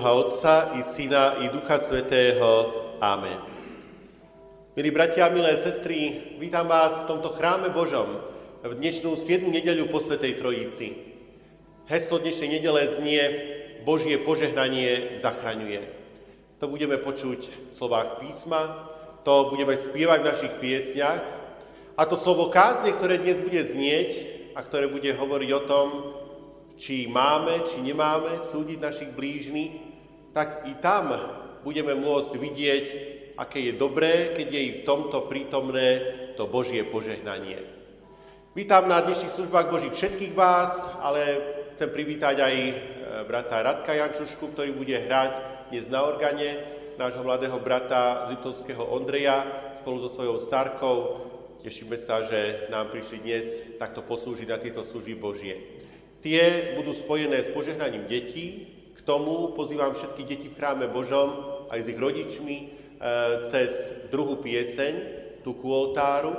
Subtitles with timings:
[0.00, 2.72] Boha Otca i Syna i Ducha Svetého.
[3.04, 3.36] Amen.
[4.72, 8.24] Milí bratia milé sestry, vítam vás v tomto chráme Božom
[8.64, 9.44] v dnešnú 7.
[9.52, 10.96] nedeľu po Svetej Trojici.
[11.84, 13.20] Heslo dnešnej nedele znie
[13.84, 15.84] Božie požehnanie zachraňuje.
[16.64, 18.88] To budeme počuť v slovách písma,
[19.28, 21.20] to budeme spievať v našich piesniach
[22.00, 24.10] a to slovo kázne, ktoré dnes bude znieť
[24.56, 25.86] a ktoré bude hovoriť o tom,
[26.80, 29.89] či máme, či nemáme súdiť našich blížnych,
[30.40, 31.12] tak i tam
[31.60, 32.84] budeme môcť vidieť,
[33.36, 36.00] aké je dobré, keď je i v tomto prítomné
[36.32, 37.60] to Božie požehnanie.
[38.56, 41.20] Vítam na dnešných službách Božích všetkých vás, ale
[41.76, 42.72] chcem privítať aj e,
[43.28, 46.56] brata Radka Jančušku, ktorý bude hrať dnes na organe,
[46.96, 49.44] nášho mladého brata z Liptovského Ondreja
[49.76, 50.96] spolu so svojou starkou.
[51.60, 55.84] Tešíme sa, že nám prišli dnes takto poslúžiť na tieto služby Božie.
[56.24, 58.79] Tie budú spojené s požehnaním detí.
[59.10, 61.34] Tomu pozývam všetky deti v chráme Božom,
[61.66, 62.66] aj s ich rodičmi, e,
[63.50, 64.94] cez druhú pieseň,
[65.42, 66.30] tu ku oltáru.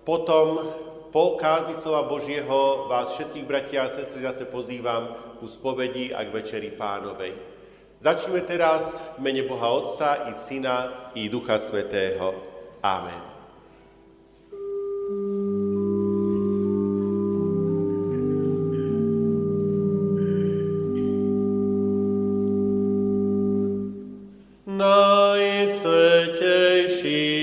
[0.00, 0.64] Potom
[1.12, 6.32] po kázi slova Božieho vás všetkých bratia a sestry zase pozývam ku spovedi a k
[6.32, 7.36] večeri pánovej.
[8.00, 12.32] Začneme teraz v mene Boha Otca i Syna i Ducha Svetého.
[12.80, 13.35] Amen.
[24.86, 27.35] najsvetejší.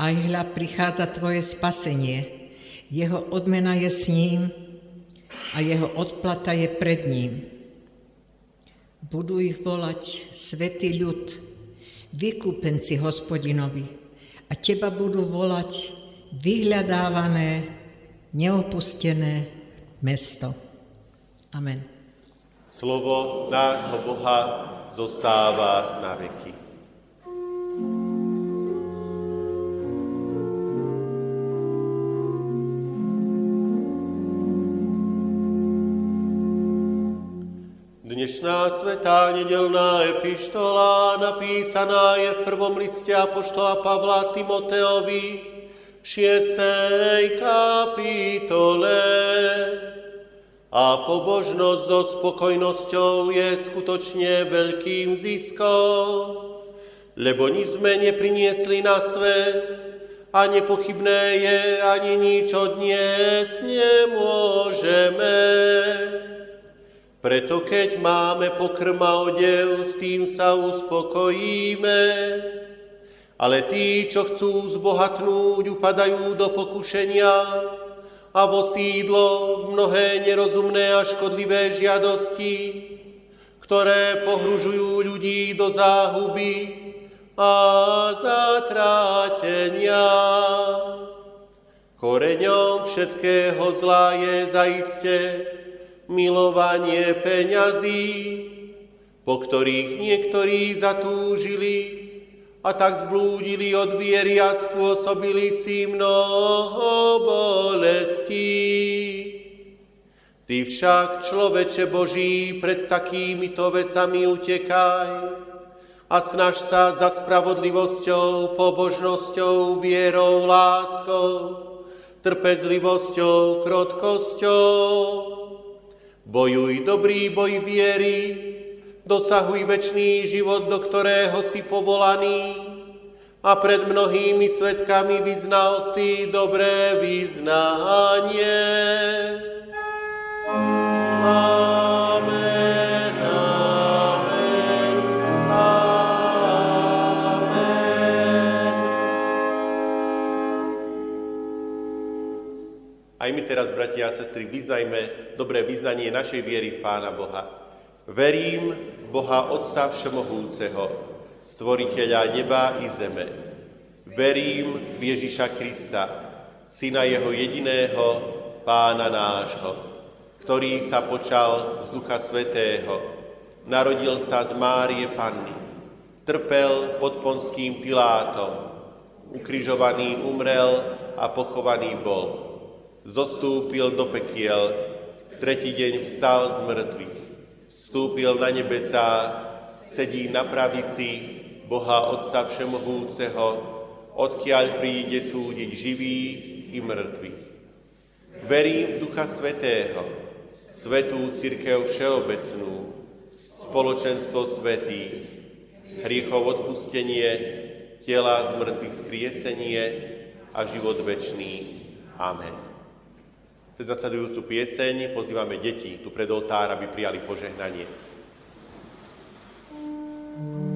[0.00, 2.48] aj hľa prichádza tvoje spasenie,
[2.88, 4.48] jeho odmena je s ním
[5.52, 7.44] a jeho odplata je pred ním.
[9.04, 11.36] Budú ich volať svätý ľud,
[12.16, 13.84] vykúpenci hospodinovi
[14.48, 15.92] a teba budú volať
[16.40, 17.68] vyhľadávané,
[18.32, 19.50] neopustené
[20.00, 20.56] mesto.
[21.52, 21.84] Amen.
[22.70, 24.38] Slovo nášho Boha
[24.94, 26.59] zostáva na veky.
[38.20, 45.40] Dnešná svetá nedelná epištola napísaná je v prvom liste Apoštola Pavla Timoteovi
[45.72, 49.00] v šiestej kapitole.
[50.68, 56.36] A pobožnosť so spokojnosťou je skutočne veľkým ziskom,
[57.16, 59.64] lebo nič sme nepriniesli na svet
[60.28, 65.40] a nepochybné je ani nič od dnes nemôžeme.
[67.20, 72.00] Preto keď máme pokrm a odev, s tým sa uspokojíme.
[73.36, 77.32] Ale tí, čo chcú zbohatnúť, upadajú do pokušenia
[78.32, 79.28] a vo sídlo
[79.68, 82.56] v mnohé nerozumné a škodlivé žiadosti,
[83.60, 86.88] ktoré pohružujú ľudí do záhuby
[87.36, 87.52] a
[88.16, 90.08] zatrátenia.
[92.00, 95.16] Koreňom všetkého zla je zaiste
[96.10, 98.04] milovanie peňazí,
[99.22, 102.10] po ktorých niektorí zatúžili
[102.66, 108.50] a tak zblúdili od viery a spôsobili si mnoho bolestí.
[110.50, 115.10] Ty však, človeče Boží, pred takýmito vecami utekaj
[116.10, 121.54] a snaž sa za spravodlivosťou, pobožnosťou, vierou, láskou,
[122.26, 125.39] trpezlivosťou, krotkosťou.
[126.30, 128.38] Bojuj dobrý boj viery,
[129.02, 132.54] dosahuj večný život, do ktorého si povolaný
[133.42, 138.62] a pred mnohými svetkami vyznal si dobré vyznanie.
[153.20, 157.52] Aj my teraz, bratia a sestry, vyznajme dobré vyznanie našej viery v Pána Boha.
[158.08, 158.72] Verím
[159.12, 160.88] Boha Otca Všemohúceho,
[161.44, 163.28] stvoriteľa neba i zeme.
[164.08, 166.08] Verím v Ježiša Krista,
[166.64, 168.08] Syna Jeho jediného,
[168.64, 169.76] Pána nášho,
[170.40, 173.04] ktorý sa počal z Ducha Svetého,
[173.68, 175.52] narodil sa z Márie Panny,
[176.24, 178.72] trpel pod Ponským Pilátom,
[179.36, 180.80] ukrižovaný umrel
[181.20, 182.49] a pochovaný bol
[183.10, 184.70] zostúpil do pekiel,
[185.42, 187.18] tretí deň vstal z mŕtvych,
[187.82, 189.10] vstúpil na nebesá,
[189.82, 193.48] sedí na pravici Boha Otca Všemohúceho,
[194.14, 196.38] odkiaľ príde súdiť živých
[196.70, 197.40] i mŕtvych.
[198.46, 200.06] Verím v Ducha Svetého,
[200.54, 202.94] Svetú Církev Všeobecnú,
[203.66, 205.26] spoločenstvo svetých,
[206.06, 207.30] hriechov odpustenie,
[208.06, 209.84] tela z mŕtvych skriesenie
[210.54, 211.82] a život večný.
[212.16, 212.69] Amen.
[213.80, 217.88] Cez nasledujúcu pieseň pozývame deti tu pred oltár, aby prijali požehnanie.
[219.72, 220.69] Pomodlíme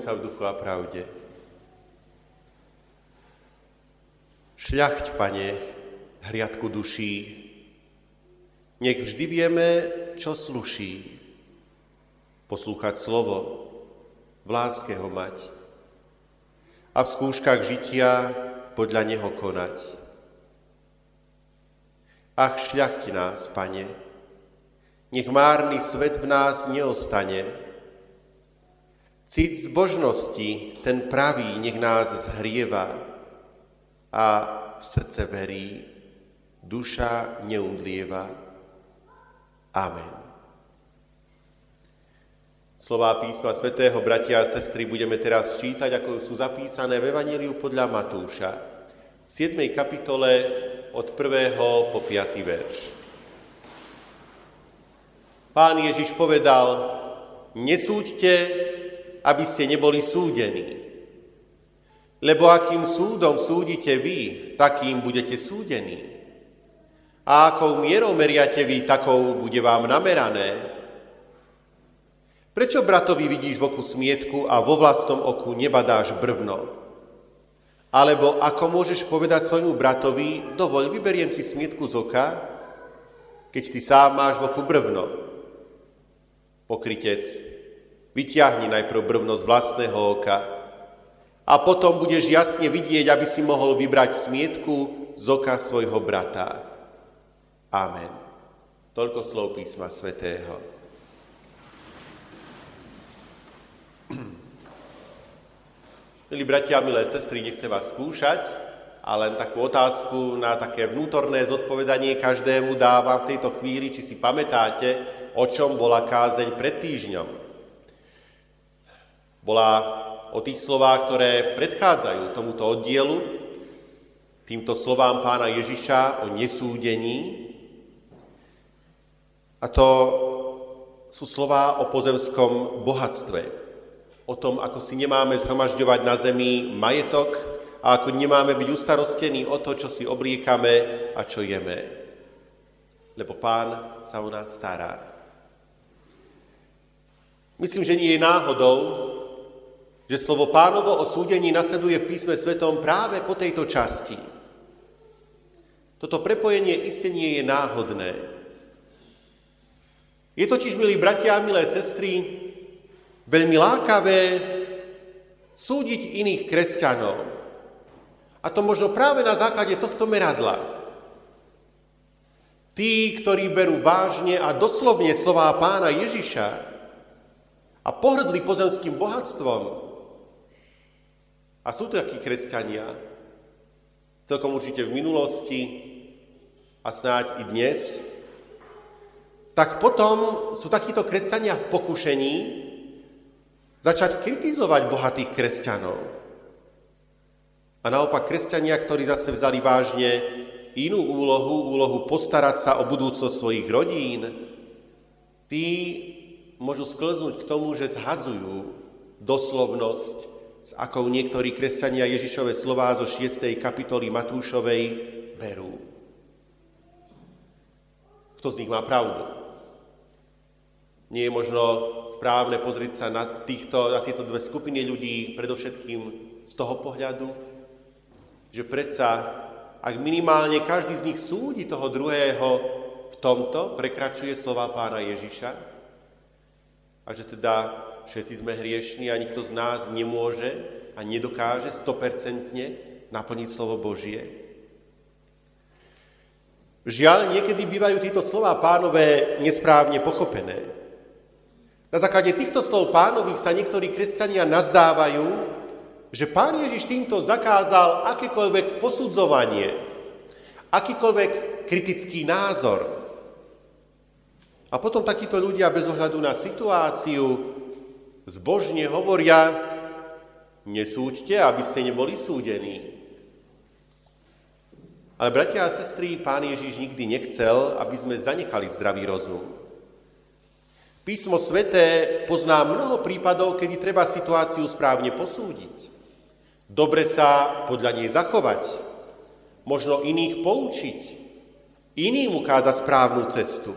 [0.00, 1.04] sa v duchu a pravde.
[4.56, 5.60] Šľachť, pane,
[6.24, 7.36] hriadku duší,
[8.80, 9.68] nech vždy vieme,
[10.16, 11.20] čo sluší.
[12.48, 13.68] Poslúchať slovo,
[14.42, 15.60] v láske ho mať
[16.94, 18.34] a v skúškach žitia
[18.74, 19.76] podľa neho konať.
[22.34, 23.84] Ach, šľachti nás, pane,
[25.12, 27.44] nech márny svet v nás neostane.
[29.30, 32.90] Cít zbožnosti, ten pravý, nech nás zhrieva
[34.10, 34.26] a
[34.82, 35.86] v srdce verí,
[36.66, 38.26] duša neumdlieva.
[39.70, 40.14] Amen.
[42.74, 47.86] Slová písma svätého, bratia a sestry, budeme teraz čítať, ako sú zapísané v Evaníliu podľa
[47.86, 48.50] Matúša,
[49.22, 49.54] v 7.
[49.70, 50.30] kapitole
[50.90, 51.54] od 1.
[51.94, 52.34] po 5.
[52.42, 52.78] verš.
[55.54, 56.98] Pán Ježiš povedal,
[57.54, 58.66] nesúďte,
[59.24, 60.80] aby ste neboli súdení.
[62.20, 66.04] Lebo akým súdom súdite vy, takým budete súdení.
[67.24, 70.52] A akou mierou meriate vy, takou bude vám namerané.
[72.52, 76.76] Prečo bratovi vidíš v oku smietku a vo vlastnom oku nebadáš brvno?
[77.88, 82.26] Alebo ako môžeš povedať svojmu bratovi, dovoľ, vyberiem ti smietku z oka,
[83.50, 85.08] keď ty sám máš v oku brvno.
[86.70, 87.24] Pokrytec,
[88.14, 90.60] vyťahni najprv brvno z vlastného oka
[91.50, 96.62] a potom budeš jasne vidieť, aby si mohol vybrať smietku z oka svojho brata.
[97.74, 98.10] Amen.
[98.94, 100.58] Toľko slov písma svätého.
[106.30, 108.70] Milí bratia milé sestry, nechcem vás skúšať,
[109.00, 114.14] a len takú otázku na také vnútorné zodpovedanie každému dávam v tejto chvíli, či si
[114.14, 115.02] pamätáte,
[115.34, 117.39] o čom bola kázeň pred týždňom.
[119.50, 119.82] Bola
[120.30, 123.18] o tých slovách, ktoré predchádzajú tomuto oddielu,
[124.46, 127.50] týmto slovám pána Ježiša o nesúdení,
[129.58, 129.88] a to
[131.10, 133.42] sú slová o pozemskom bohatstve,
[134.30, 137.34] o tom, ako si nemáme zhromažďovať na zemi majetok
[137.82, 141.90] a ako nemáme byť ustarostení o to, čo si obliekame a čo jeme.
[143.18, 145.10] Lebo pán sa o nás stará.
[147.58, 148.78] Myslím, že nie je náhodou,
[150.10, 154.18] že slovo pánovo o súdení nasleduje v písme svetom práve po tejto časti.
[156.02, 158.10] Toto prepojenie iste nie je náhodné.
[160.34, 162.26] Je totiž, milí bratia a milé sestry,
[163.30, 164.20] veľmi lákavé
[165.54, 167.18] súdiť iných kresťanov.
[168.42, 170.58] A to možno práve na základe tohto meradla.
[172.74, 176.48] Tí, ktorí berú vážne a doslovne slová pána Ježiša
[177.86, 179.89] a pohrdli pozemským bohatstvom.
[181.60, 182.88] A sú takí kresťania,
[184.24, 185.60] celkom určite v minulosti
[186.80, 188.00] a snáď i dnes,
[189.52, 192.34] tak potom sú takíto kresťania v pokušení
[193.84, 196.00] začať kritizovať bohatých kresťanov.
[197.80, 200.20] A naopak kresťania, ktorí zase vzali vážne
[200.78, 204.20] inú úlohu, úlohu postarať sa o budúcnosť svojich rodín,
[205.50, 205.66] tí
[206.62, 208.70] môžu sklznúť k tomu, že zhadzujú
[209.18, 210.29] doslovnosť,
[210.60, 213.48] s akou niektorí kresťania Ježišove slová zo 6.
[213.56, 214.82] kapitoly Matúšovej
[215.40, 215.80] berú.
[218.36, 219.24] Kto z nich má pravdu?
[221.08, 221.62] Nie je možno
[222.12, 226.00] správne pozrieť sa na, týchto, na tieto dve skupiny ľudí, predovšetkým
[226.44, 227.28] z toho pohľadu,
[228.52, 229.08] že predsa,
[229.80, 232.48] ak minimálne každý z nich súdi toho druhého
[233.10, 235.50] v tomto, prekračuje slova pána Ježiša
[237.08, 240.50] a že teda všetci sme hriešni a nikto z nás nemôže
[240.98, 242.74] a nedokáže stopercentne
[243.14, 244.26] naplniť slovo Božie.
[246.82, 250.58] Žiaľ, niekedy bývajú tieto slova pánové nesprávne pochopené.
[251.94, 255.26] Na základe týchto slov pánových sa niektorí kresťania nazdávajú,
[256.10, 259.70] že pán Ježiš týmto zakázal akékoľvek posudzovanie,
[260.74, 262.82] akýkoľvek kritický názor.
[264.70, 267.59] A potom takíto ľudia bez ohľadu na situáciu
[268.30, 269.50] zbožne hovoria,
[270.62, 272.94] nesúďte, aby ste neboli súdení.
[275.18, 279.42] Ale bratia a sestry, pán Ježiš nikdy nechcel, aby sme zanechali zdravý rozum.
[281.04, 285.90] Písmo sveté pozná mnoho prípadov, kedy treba situáciu správne posúdiť.
[286.70, 288.62] Dobre sa podľa nej zachovať,
[289.66, 291.00] možno iných poučiť,
[291.98, 293.74] iným ukázať správnu cestu.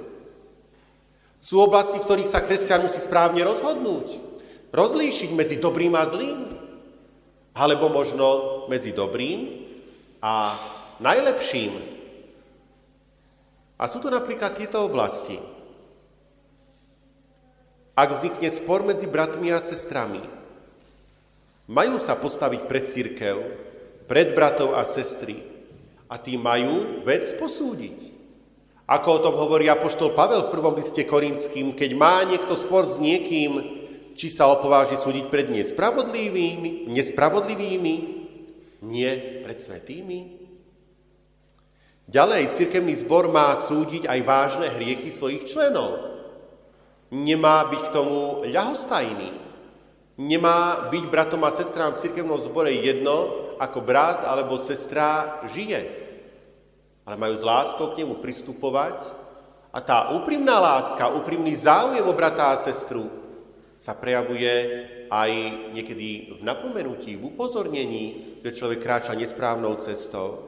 [1.41, 4.32] Sú oblasti, v ktorých sa kresťan musí správne rozhodnúť.
[4.73, 6.39] Rozlíšiť medzi dobrým a zlým?
[7.53, 9.61] Alebo možno medzi dobrým
[10.19, 10.57] a
[10.97, 11.77] najlepším?
[13.77, 15.37] A sú to napríklad tieto oblasti.
[17.93, 20.25] Ak vznikne spor medzi bratmi a sestrami,
[21.69, 23.37] majú sa postaviť pred církev,
[24.09, 25.45] pred bratov a sestry
[26.09, 28.09] a tí majú vec posúdiť.
[28.89, 32.97] Ako o tom hovorí apoštol Pavel v prvom liste Korinským, keď má niekto spor s
[32.97, 33.82] niekým,
[34.13, 37.95] či sa opováži súdiť pred nespravodlivými, nespravodlivými,
[38.85, 40.19] nie pred svetými.
[42.07, 46.13] Ďalej, cirkevný zbor má súdiť aj vážne hriechy svojich členov.
[47.09, 49.31] Nemá byť k tomu ľahostajný.
[50.19, 56.03] Nemá byť bratom a sestrám v cirkevnom zbore jedno, ako brat alebo sestra žije
[57.03, 58.95] ale majú s láskou k nemu pristupovať
[59.73, 63.22] a tá úprimná láska, úprimný záujem o brata a sestru
[63.83, 64.47] sa prejavuje
[65.11, 65.31] aj
[65.75, 70.47] niekedy v napomenutí, v upozornení, že človek kráča nesprávnou cestou.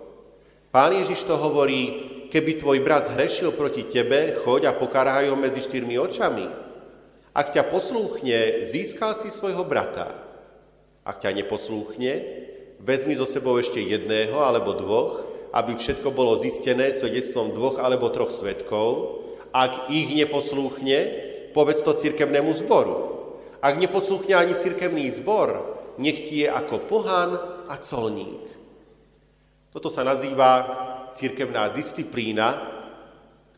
[0.71, 1.83] Pán Ježiš to hovorí,
[2.31, 6.47] keby tvoj brat zhrešil proti tebe, choď a pokaraj ho medzi štyrmi očami.
[7.35, 10.15] Ak ťa poslúchne, získal si svojho brata.
[11.03, 12.23] Ak ťa neposlúchne,
[12.79, 18.27] vezmi zo sebou ešte jedného alebo dvoch aby všetko bolo zistené svedectvom dvoch alebo troch
[18.27, 19.23] svetkov.
[19.55, 20.99] Ak ich neposlúchne,
[21.55, 23.14] povedz to cirkevnému zboru.
[23.65, 25.57] Ak neposlúchne ani cirkevný zbor,
[25.97, 27.33] nech ti je ako pohan
[27.65, 28.45] a colník.
[29.73, 30.51] Toto sa nazýva
[31.09, 32.53] cirkevná disciplína,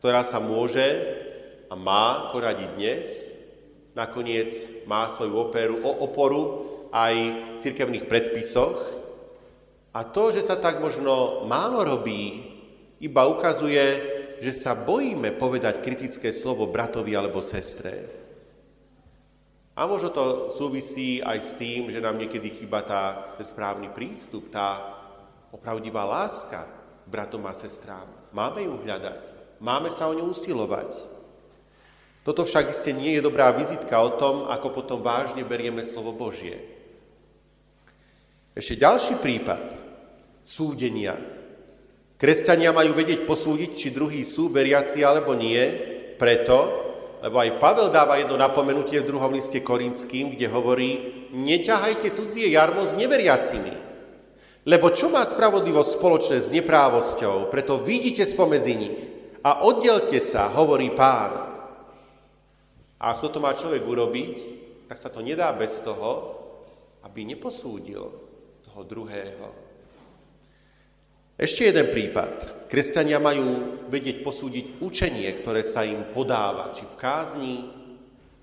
[0.00, 0.88] ktorá sa môže
[1.68, 3.36] a má konať dnes.
[3.92, 4.48] Nakoniec
[4.88, 6.42] má svoju operu, oporu
[6.88, 7.14] aj
[7.52, 8.96] v cirkevných predpisoch,
[9.92, 12.44] a to, že sa tak možno málo robí,
[13.02, 13.84] iba ukazuje,
[14.38, 18.06] že sa bojíme povedať kritické slovo bratovi alebo sestre.
[19.78, 24.50] A možno to súvisí aj s tým, že nám niekedy chýba tá, ten správny prístup,
[24.50, 24.98] tá
[25.54, 26.66] opravdivá láska
[27.06, 28.10] bratom a sestrám.
[28.34, 30.98] Máme ju hľadať, máme sa o ňu usilovať.
[32.26, 36.58] Toto však iste nie je dobrá vizitka o tom, ako potom vážne berieme slovo Božie.
[38.58, 39.78] Ešte ďalší prípad
[40.42, 41.14] súdenia.
[42.18, 45.62] Kresťania majú vedieť posúdiť, či druhí sú veriaci alebo nie,
[46.18, 46.87] preto,
[47.18, 50.90] lebo aj Pavel dáva jedno napomenutie v druhom liste Korinským, kde hovorí,
[51.34, 53.74] neťahajte cudzie jarmo s neveriacimi.
[54.68, 58.96] Lebo čo má spravodlivosť spoločné s neprávosťou, preto vidíte spomedzi nich
[59.42, 61.32] a oddelte sa, hovorí pán.
[62.98, 64.34] A ak toto má človek urobiť,
[64.90, 66.38] tak sa to nedá bez toho,
[67.06, 68.04] aby neposúdil
[68.66, 69.67] toho druhého.
[71.38, 72.66] Ešte jeden prípad.
[72.66, 77.54] Kresťania majú vedieť posúdiť učenie, ktoré sa im podáva, či v kázni,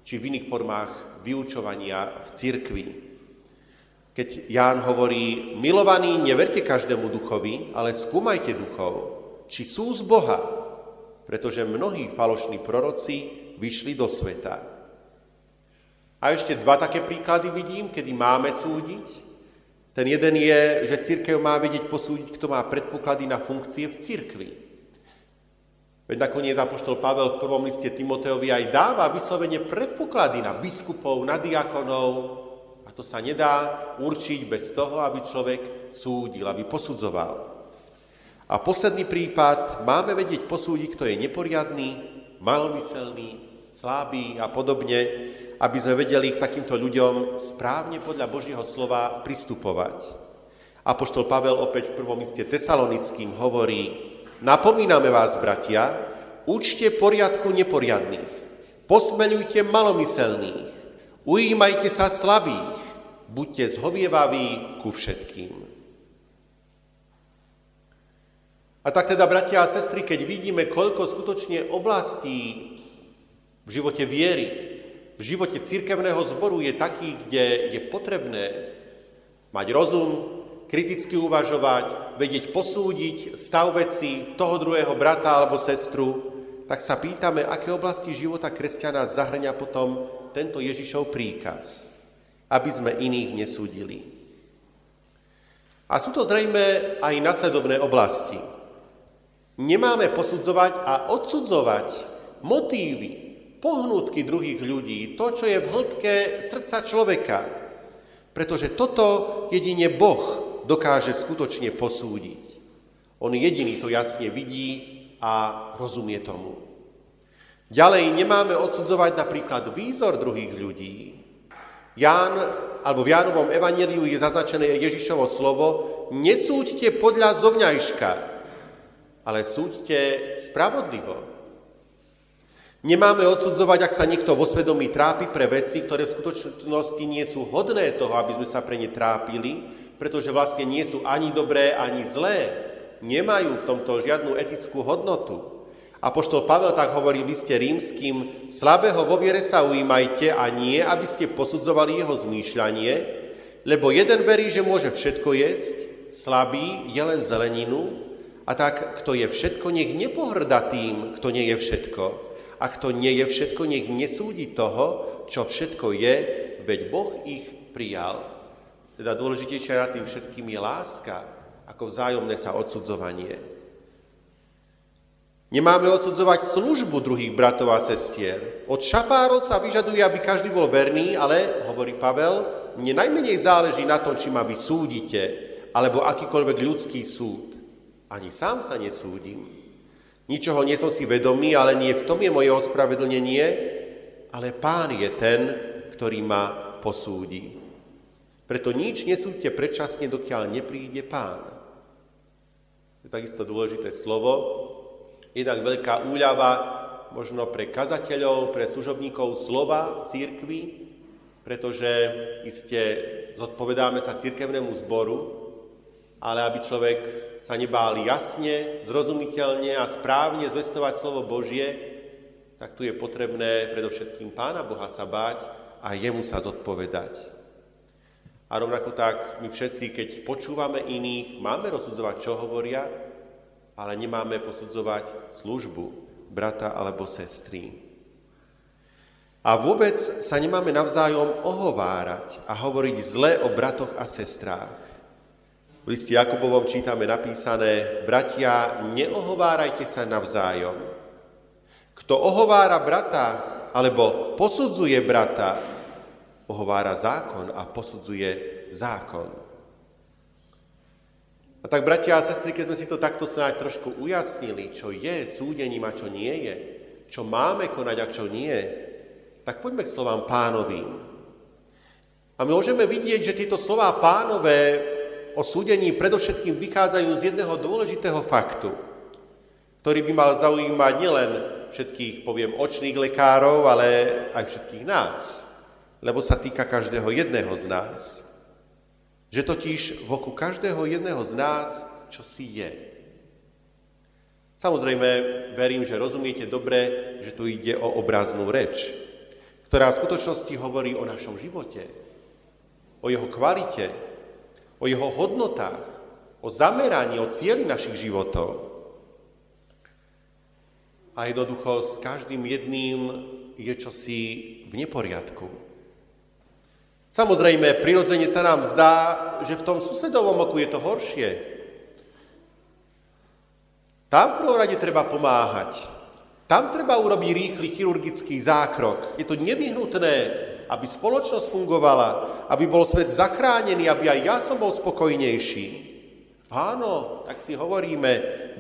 [0.08, 2.86] či v iných formách vyučovania v cirkvi.
[4.15, 8.93] Keď Ján hovorí, milovaní, neverte každému duchovi, ale skúmajte duchov,
[9.51, 10.39] či sú z Boha,
[11.27, 13.27] pretože mnohí falošní proroci
[13.60, 14.55] vyšli do sveta.
[16.23, 19.35] A ešte dva také príklady vidím, kedy máme súdiť.
[19.95, 24.49] Ten jeden je, že církev má vedieť posúdiť, kto má predpoklady na funkcie v církvi.
[26.05, 31.39] Veď nakoniec Apoštol Pavel v prvom liste Timoteovi aj dáva vyslovene predpoklady na biskupov, na
[31.39, 32.43] diakonov
[32.86, 37.55] a to sa nedá určiť bez toho, aby človek súdil, aby posudzoval.
[38.45, 41.89] A posledný prípad, máme vedieť posúdiť, kto je neporiadný,
[42.43, 50.26] malomyselný, slabý a podobne, aby sme vedeli k takýmto ľuďom správne podľa Božieho slova pristupovať.
[50.86, 53.96] Apoštol Pavel opäť v prvom liste tesalonickým hovorí,
[54.46, 55.96] napomíname vás, bratia,
[56.46, 58.32] učte poriadku neporiadných,
[58.86, 60.70] posmeľujte malomyselných,
[61.26, 62.78] ujímajte sa slabých,
[63.34, 65.76] buďte zhovievaví ku všetkým.
[68.86, 72.78] A tak teda, bratia a sestry, keď vidíme, koľko skutočne oblastí
[73.65, 74.75] v živote viery,
[75.15, 78.75] v živote církevného zboru je taký, kde je potrebné
[79.56, 80.12] mať rozum,
[80.67, 86.36] kriticky uvažovať, vedieť posúdiť stav veci toho druhého brata alebo sestru,
[86.67, 91.88] tak sa pýtame, aké oblasti života kresťana zahrňa potom tento Ježišov príkaz,
[92.51, 94.04] aby sme iných nesúdili.
[95.86, 98.41] A sú to zrejme aj nasledovné oblasti.
[99.62, 101.88] Nemáme posudzovať a odsudzovať
[102.41, 103.25] motívy,
[103.65, 106.13] pohnútky druhých ľudí, to, čo je v hĺbke
[106.45, 107.41] srdca človeka.
[108.30, 112.62] Pretože toto jedine Boh dokáže skutočne posúdiť.
[113.25, 115.34] On jediný to jasne vidí a
[115.82, 116.62] rozumie tomu.
[117.73, 121.17] Ďalej nemáme odsudzovať napríklad výzor druhých ľudí.
[121.97, 122.38] Ján,
[122.86, 125.67] alebo v Jánovom evaníliu je zaznačené Ježišovo slovo
[126.13, 128.12] nesúďte podľa zovňajška,
[129.25, 131.35] ale súďte spravodlivo.
[132.86, 137.50] Nemáme odsudzovať, ak sa niekto vo svedomí trápi pre veci, ktoré v skutočnosti nie sú
[137.50, 139.65] hodné toho, aby sme sa pre ne trápili,
[139.98, 142.54] pretože vlastne nie sú ani dobré, ani zlé.
[143.02, 145.65] Nemajú v tomto žiadnu etickú hodnotu.
[145.98, 151.10] Apoštol Pavel tak hovorí v liste rímským, slabého vo viere sa ujímajte a nie, aby
[151.10, 152.93] ste posudzovali jeho zmýšľanie,
[153.65, 155.78] lebo jeden verí, že môže všetko jesť,
[156.13, 157.98] slabý je len zeleninu,
[158.45, 162.35] a tak, kto je všetko, nech nepohrda tým, kto nie je všetko.
[162.60, 166.15] A kto nie je všetko, nech nesúdi toho, čo všetko je,
[166.63, 168.24] veď Boh ich prijal.
[168.96, 171.18] Teda dôležitejšia nad tým všetkým je láska,
[171.68, 173.36] ako vzájomné sa odsudzovanie.
[175.52, 178.65] Nemáme odsudzovať službu druhých bratov a sestier.
[178.68, 182.44] Od šafárov sa vyžaduje, aby každý bol verný, ale, hovorí Pavel,
[182.76, 185.22] mne najmenej záleží na tom, či ma vy súdite,
[185.72, 187.56] alebo akýkoľvek ľudský súd.
[188.12, 189.55] Ani sám sa nesúdim.
[190.26, 193.46] Ničoho nie som si vedomý, ale nie v tom je moje ospravedlnenie,
[194.34, 195.42] ale Pán je ten,
[195.94, 197.54] ktorý ma posúdi.
[198.46, 201.46] Preto nič nesúďte predčasne, dokiaľ nepríde Pán.
[203.06, 204.34] Je takisto dôležité slovo.
[205.38, 206.52] Jednak veľká úľava
[207.14, 210.62] možno pre kazateľov, pre služobníkov slova v církvi,
[211.46, 211.90] pretože
[212.50, 212.82] iste
[213.38, 215.18] zodpovedáme sa církevnému zboru,
[216.18, 217.00] ale aby človek
[217.45, 221.77] sa nebál jasne, zrozumiteľne a správne zvestovať slovo Božie,
[222.58, 225.45] tak tu je potrebné predovšetkým Pána Boha sa báť
[225.86, 227.29] a jemu sa zodpovedať.
[228.49, 232.89] A rovnako tak my všetci, keď počúvame iných, máme rozsudzovať, čo hovoria,
[233.77, 235.86] ale nemáme posudzovať službu
[236.34, 237.77] brata alebo sestry.
[239.45, 244.85] A vôbec sa nemáme navzájom ohovárať a hovoriť zle o bratoch a sestrách.
[245.86, 250.74] V liste Jakubovom čítame napísané, bratia, neohovárajte sa navzájom.
[251.93, 253.26] Kto ohovára brata
[253.69, 255.62] alebo posudzuje brata,
[256.50, 259.30] ohovára zákon a posudzuje zákon.
[261.62, 265.30] A tak, bratia a sestry, keď sme si to takto snáď trošku ujasnili, čo je
[265.30, 266.56] súdením a čo nie je,
[267.13, 268.58] čo máme konať a čo nie,
[269.45, 270.89] tak poďme k slovám pánovým.
[272.36, 274.94] A môžeme vidieť, že tieto slová pánové
[275.36, 278.71] o súdení predovšetkým vychádzajú z jedného dôležitého faktu,
[279.84, 281.32] ktorý by mal zaujímať nielen
[281.69, 285.45] všetkých, poviem, očných lekárov, ale aj všetkých nás,
[286.00, 288.24] lebo sa týka každého jedného z nás.
[289.30, 292.71] Že totiž v oku každého jedného z nás čo si je.
[294.56, 295.10] Samozrejme,
[295.60, 298.88] verím, že rozumiete dobre, že tu ide o obraznú reč,
[299.67, 301.83] ktorá v skutočnosti hovorí o našom živote,
[303.04, 303.92] o jeho kvalite,
[304.86, 305.81] o jeho hodnotách,
[306.46, 308.69] o zameraní, o cieli našich životov.
[311.17, 313.00] A jednoducho s každým jedným
[313.58, 314.21] je čosi
[314.69, 315.50] v neporiadku.
[317.10, 318.96] Samozrejme, prirodzene sa nám zdá,
[319.48, 321.29] že v tom susedovom oku je to horšie.
[324.12, 325.81] Tam v prvom rade treba pomáhať.
[326.46, 329.17] Tam treba urobiť rýchly chirurgický zákrok.
[329.17, 330.15] Je to nevyhnutné,
[330.70, 332.10] aby spoločnosť fungovala,
[332.50, 335.96] aby bol svet zachránený, aby aj ja som bol spokojnejší.
[336.54, 338.12] Áno, tak si hovoríme,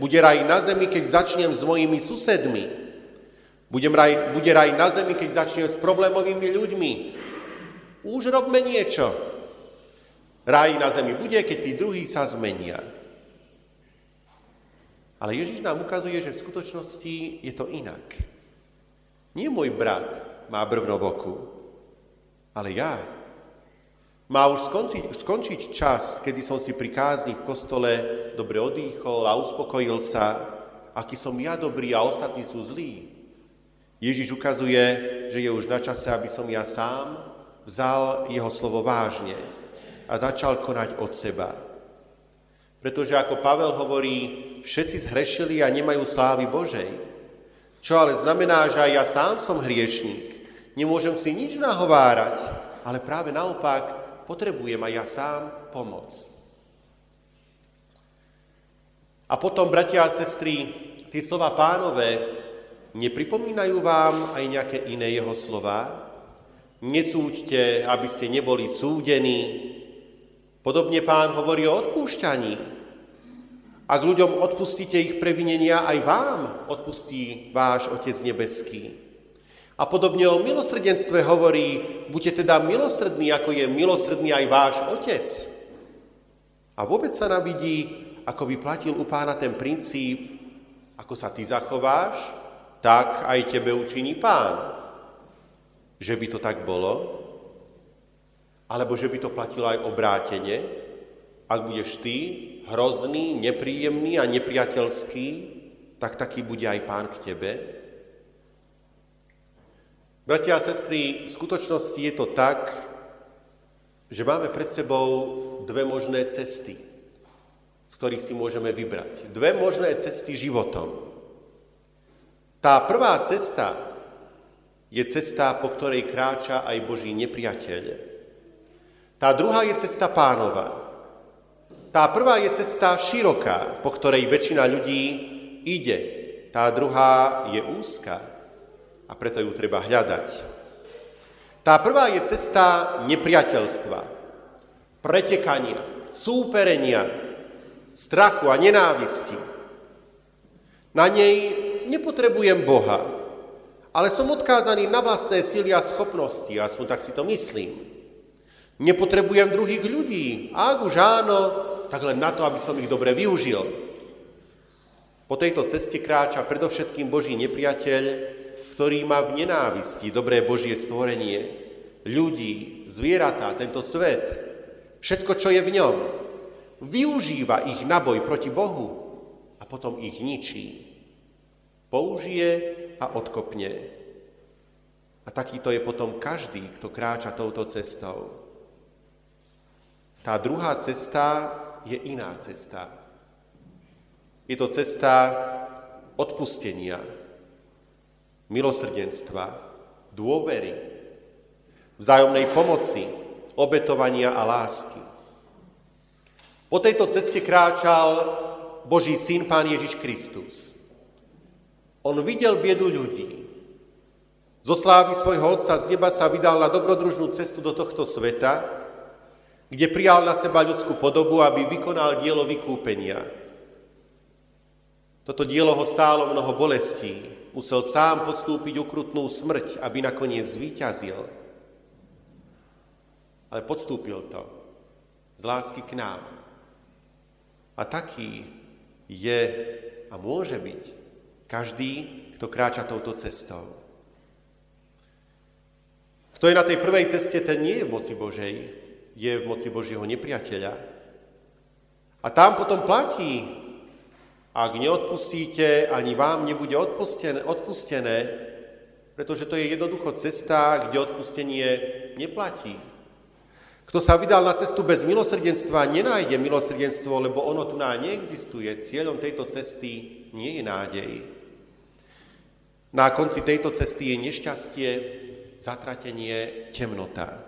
[0.01, 2.65] bude raj na zemi, keď začnem s mojimi susedmi.
[3.71, 6.91] Budem raj, bude raj na zemi, keď začnem s problémovými ľuďmi.
[8.05, 9.09] Už robme niečo.
[10.45, 12.77] Raj na zemi bude, keď tí druhí sa zmenia.
[15.17, 18.03] Ale Ježiš nám ukazuje, že v skutočnosti je to inak.
[19.33, 20.21] Nie môj brat
[20.53, 21.33] má brvno v oku,
[22.55, 22.95] ale ja.
[24.25, 27.91] Má už skončiť, skončiť čas, kedy som si pri kázni v kostole
[28.33, 30.41] dobre odýchol a uspokojil sa,
[30.97, 33.11] aký som ja dobrý a ostatní sú zlí.
[34.01, 34.81] Ježiš ukazuje,
[35.29, 37.21] že je už na čase, aby som ja sám
[37.69, 39.37] vzal jeho slovo vážne
[40.09, 41.53] a začal konať od seba.
[42.81, 44.17] Pretože ako Pavel hovorí,
[44.65, 46.89] všetci zhrešili a nemajú slávy Božej.
[47.81, 50.34] Čo ale znamená, že aj ja sám som hriešník
[50.75, 52.39] nemôžem si nič nahovárať,
[52.85, 56.11] ale práve naopak potrebujem aj ja sám pomoc.
[59.25, 60.69] A potom, bratia a sestry,
[61.09, 62.21] tie slova pánové
[62.93, 66.05] nepripomínajú vám aj nejaké iné jeho slova?
[66.85, 69.73] Nesúďte, aby ste neboli súdení.
[70.61, 72.77] Podobne pán hovorí o odpúšťaní.
[73.85, 79.04] Ak ľuďom odpustíte ich previnenia, aj vám odpustí váš Otec nebeský.
[79.75, 85.27] A podobne o milosrdenstve hovorí, buďte teda milosrdní, ako je milosrdný aj váš otec.
[86.79, 90.39] A vôbec sa nám vidí, ako by platil u pána ten princíp,
[90.95, 92.15] ako sa ty zachováš,
[92.79, 94.79] tak aj tebe učiní pán.
[95.99, 97.23] Že by to tak bolo?
[98.71, 100.57] Alebo že by to platilo aj obrátene?
[101.51, 102.15] Ak budeš ty
[102.71, 105.27] hrozný, nepríjemný a nepriateľský,
[105.99, 107.51] tak taký bude aj pán k tebe?
[110.25, 112.73] Bratia a sestry, v skutočnosti je to tak,
[114.09, 115.05] že máme pred sebou
[115.69, 116.81] dve možné cesty,
[117.85, 119.29] z ktorých si môžeme vybrať.
[119.29, 121.13] Dve možné cesty životom.
[122.57, 123.77] Tá prvá cesta
[124.89, 127.85] je cesta, po ktorej kráča aj Boží nepriateľ.
[129.21, 130.73] Tá druhá je cesta pánova.
[131.93, 135.03] Tá prvá je cesta široká, po ktorej väčšina ľudí
[135.69, 135.97] ide.
[136.49, 138.34] Tá druhá je úzka
[139.05, 140.27] a preto ju treba hľadať.
[141.65, 143.99] Tá prvá je cesta nepriateľstva,
[145.01, 145.81] pretekania,
[146.13, 147.09] súperenia,
[147.89, 149.37] strachu a nenávisti.
[150.93, 151.53] Na nej
[151.89, 153.01] nepotrebujem Boha,
[153.95, 157.73] ale som odkázaný na vlastné síly a schopnosti, aspoň tak si to myslím.
[158.77, 161.39] Nepotrebujem druhých ľudí, a ak už áno,
[161.87, 163.63] tak len na to, aby som ich dobre využil.
[165.25, 168.03] Po tejto ceste kráča predovšetkým Boží nepriateľ,
[168.75, 171.47] ktorý má v nenávisti dobré Božie stvorenie,
[172.03, 174.27] ľudí, zvieratá, tento svet,
[174.99, 175.95] všetko, čo je v ňom,
[176.83, 179.15] využíva ich na boj proti Bohu
[179.57, 180.91] a potom ich ničí.
[181.87, 182.51] Použije
[182.99, 183.71] a odkopne.
[185.23, 188.43] A takýto je potom každý, kto kráča touto cestou.
[190.19, 191.55] Tá druhá cesta
[191.87, 192.91] je iná cesta.
[194.51, 195.31] Je to cesta
[196.19, 196.99] odpustenia,
[198.49, 199.57] milosrdenstva,
[200.13, 200.73] dôvery,
[201.97, 203.07] vzájomnej pomoci,
[203.55, 205.01] obetovania a lásky.
[206.67, 208.35] Po tejto ceste kráčal
[208.85, 210.75] Boží syn Pán Ježiš Kristus.
[212.05, 213.47] On videl biedu ľudí.
[214.65, 218.65] Zo slávy svojho otca z neba sa vydal na dobrodružnú cestu do tohto sveta,
[219.69, 223.21] kde prijal na seba ľudskú podobu, aby vykonal dielo vykúpenia.
[225.25, 227.25] Toto dielo ho stálo mnoho bolestí,
[227.55, 231.15] musel sám podstúpiť ukrutnú smrť, aby nakoniec zvíťazil.
[233.47, 234.43] Ale podstúpil to
[235.39, 236.19] z lásky k nám.
[237.79, 238.43] A taký
[239.07, 239.41] je
[240.11, 240.83] a môže byť
[241.47, 241.91] každý,
[242.35, 243.71] kto kráča touto cestou.
[246.35, 248.55] Kto je na tej prvej ceste, ten nie je v moci Božej,
[249.15, 250.75] je v moci Božieho nepriateľa.
[252.19, 253.47] A tam potom platí
[254.55, 258.17] ak neodpustíte, ani vám nebude odpustené, odpustené,
[259.15, 261.67] pretože to je jednoducho cesta, kde odpustenie
[262.15, 262.79] neplatí.
[263.85, 268.71] Kto sa vydal na cestu bez milosrdenstva, nenájde milosrdenstvo, lebo ono tu náj neexistuje.
[268.79, 271.11] Cieľom tejto cesty nie je nádej.
[272.95, 274.89] Na konci tejto cesty je nešťastie,
[275.59, 277.43] zatratenie, temnota.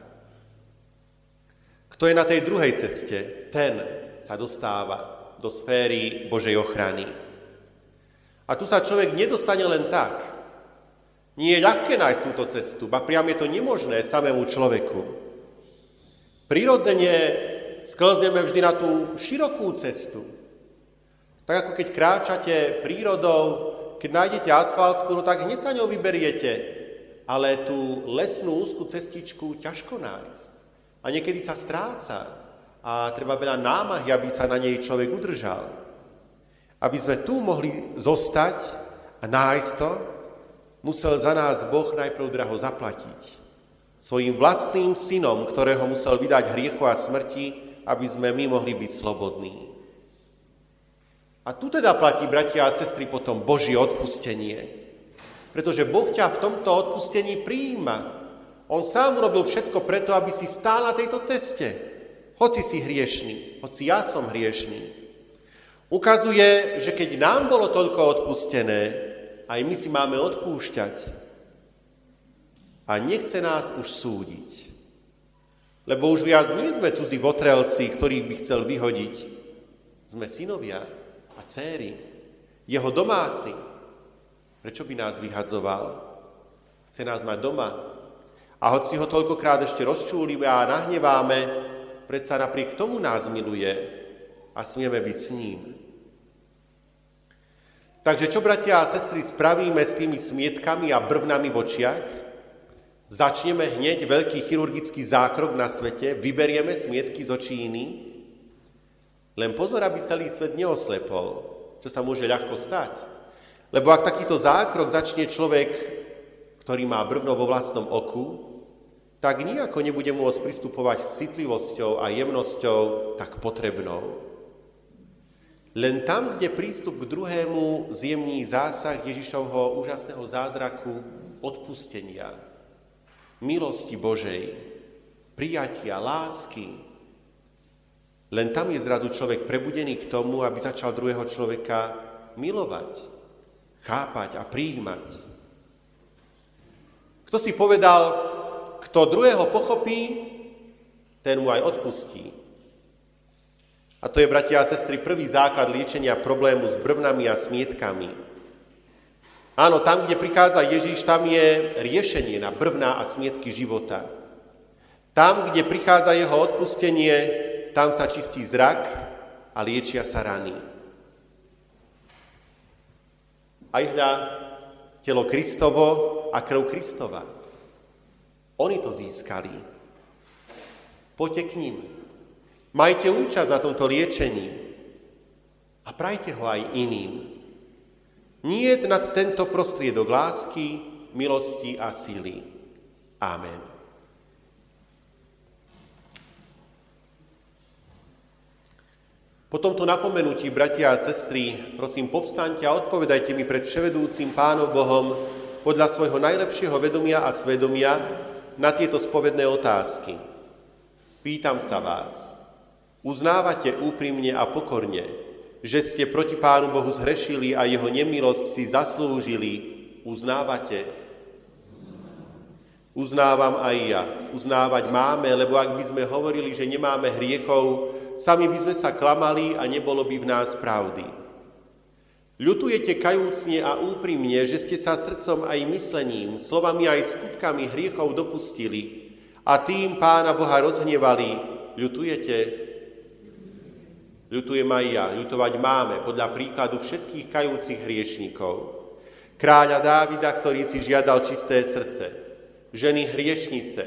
[1.88, 3.80] Kto je na tej druhej ceste, ten
[4.20, 7.06] sa dostáva do sféry Božej ochrany.
[8.48, 10.24] A tu sa človek nedostane len tak.
[11.38, 15.00] Nie je ľahké nájsť túto cestu, ba priam je to nemožné samému človeku.
[16.48, 17.14] Prirodzene
[17.84, 20.26] sklzneme vždy na tú širokú cestu.
[21.46, 23.44] Tak ako keď kráčate prírodou,
[24.02, 26.54] keď nájdete asfaltku, no tak hneď sa ňou vyberiete,
[27.28, 30.52] ale tú lesnú úzku cestičku ťažko nájsť.
[31.04, 32.47] A niekedy sa stráca
[32.88, 35.60] a treba veľa námahy, aby sa na nej človek udržal.
[36.80, 38.58] Aby sme tu mohli zostať
[39.20, 39.92] a nájsť to,
[40.88, 43.44] musel za nás Boh najprv draho zaplatiť.
[44.00, 49.68] Svojim vlastným synom, ktorého musel vydať hriechu a smrti, aby sme my mohli byť slobodní.
[51.44, 54.64] A tu teda platí, bratia a sestry, potom Božie odpustenie.
[55.52, 57.98] Pretože Boh ťa v tomto odpustení prijíma.
[58.72, 61.97] On sám urobil všetko preto, aby si stál na tejto ceste
[62.38, 64.94] hoci si hriešný, hoci ja som hriešný.
[65.90, 68.82] Ukazuje, že keď nám bolo toľko odpustené,
[69.48, 70.96] aj my si máme odpúšťať.
[72.88, 74.50] A nechce nás už súdiť.
[75.88, 79.16] Lebo už viac nie sme cudzí votrelci, ktorých by chcel vyhodiť.
[80.08, 80.84] Sme synovia
[81.36, 81.96] a céry,
[82.68, 83.56] jeho domáci.
[84.60, 85.84] Prečo by nás vyhadzoval?
[86.92, 87.72] Chce nás mať doma.
[88.60, 91.40] A hoci ho toľkokrát ešte rozčúlime a nahneváme,
[92.08, 93.70] predsa napriek tomu nás miluje
[94.56, 95.60] a smieme byť s ním.
[98.08, 102.06] Takže čo, bratia a sestry, spravíme s tými smietkami a brvnami v očiach?
[103.12, 107.96] Začneme hneď veľký chirurgický zákrok na svete, vyberieme smietky z očí iných?
[109.36, 111.44] Len pozor, aby celý svet neoslepol,
[111.84, 112.96] čo sa môže ľahko stať.
[113.76, 115.70] Lebo ak takýto zákrok začne človek,
[116.64, 118.57] ktorý má brvno vo vlastnom oku,
[119.28, 124.24] tak nijako nebude môcť pristupovať s citlivosťou a jemnosťou tak potrebnou.
[125.76, 131.04] Len tam, kde prístup k druhému zjemní zásah Ježišovho úžasného zázraku
[131.44, 132.40] odpustenia,
[133.44, 134.56] milosti Božej,
[135.36, 136.80] prijatia, lásky,
[138.32, 142.00] len tam je zrazu človek prebudený k tomu, aby začal druhého človeka
[142.40, 142.96] milovať,
[143.84, 145.36] chápať a prijímať.
[147.28, 148.37] Kto si povedal,
[148.88, 150.32] kto druhého pochopí,
[151.20, 152.32] ten mu aj odpustí.
[154.00, 158.14] A to je, bratia a sestry, prvý základ liečenia problému s brvnami a smietkami.
[159.58, 164.06] Áno, tam, kde prichádza Ježíš, tam je riešenie na brvná a smietky života.
[165.18, 167.16] Tam, kde prichádza jeho odpustenie,
[167.74, 168.86] tam sa čistí zrak
[169.58, 170.54] a liečia sa rany.
[173.74, 174.12] Aj hľa
[175.02, 175.88] telo Kristovo
[176.30, 177.26] a krv Kristova.
[178.58, 179.54] Oni to získali.
[181.18, 181.76] Poďte k ním.
[182.74, 184.54] Majte účasť na tomto liečení
[185.86, 187.38] a prajte ho aj iným.
[188.46, 190.82] Nie nad tento prostriedok lásky,
[191.18, 192.46] milosti a síly.
[193.18, 193.78] Amen.
[199.48, 205.16] Po tomto napomenutí, bratia a sestry, prosím, povstaňte a odpovedajte mi pred vševedúcim Pánom Bohom
[205.64, 207.96] podľa svojho najlepšieho vedomia a svedomia
[208.58, 210.18] na tieto spovedné otázky.
[211.22, 212.38] Pýtam sa vás,
[213.08, 215.08] Uznávate úprimne a pokorne,
[215.64, 219.52] že ste proti Pánu Bohu zhrešili a jeho nemilosť si zaslúžili.
[220.04, 220.84] Uznávate?
[222.92, 224.04] Uznávam aj ja.
[224.36, 229.56] Uznávať máme, lebo ak by sme hovorili, že nemáme hriechov, sami by sme sa klamali
[229.56, 231.08] a nebolo by v nás pravdy.
[232.38, 239.18] Ľutujete kajúcne a úprimne, že ste sa srdcom aj myslením, slovami aj skutkami hriechov dopustili
[239.42, 241.34] a tým Pána Boha rozhnevali.
[241.82, 242.38] Ľutujete?
[244.30, 248.86] Ľutujem aj ja, ľutovať máme podľa príkladu všetkých kajúcich hriešnikov.
[249.42, 252.12] Kráľa Dávida, ktorý si žiadal čisté srdce,
[252.70, 253.84] ženy hriešnice,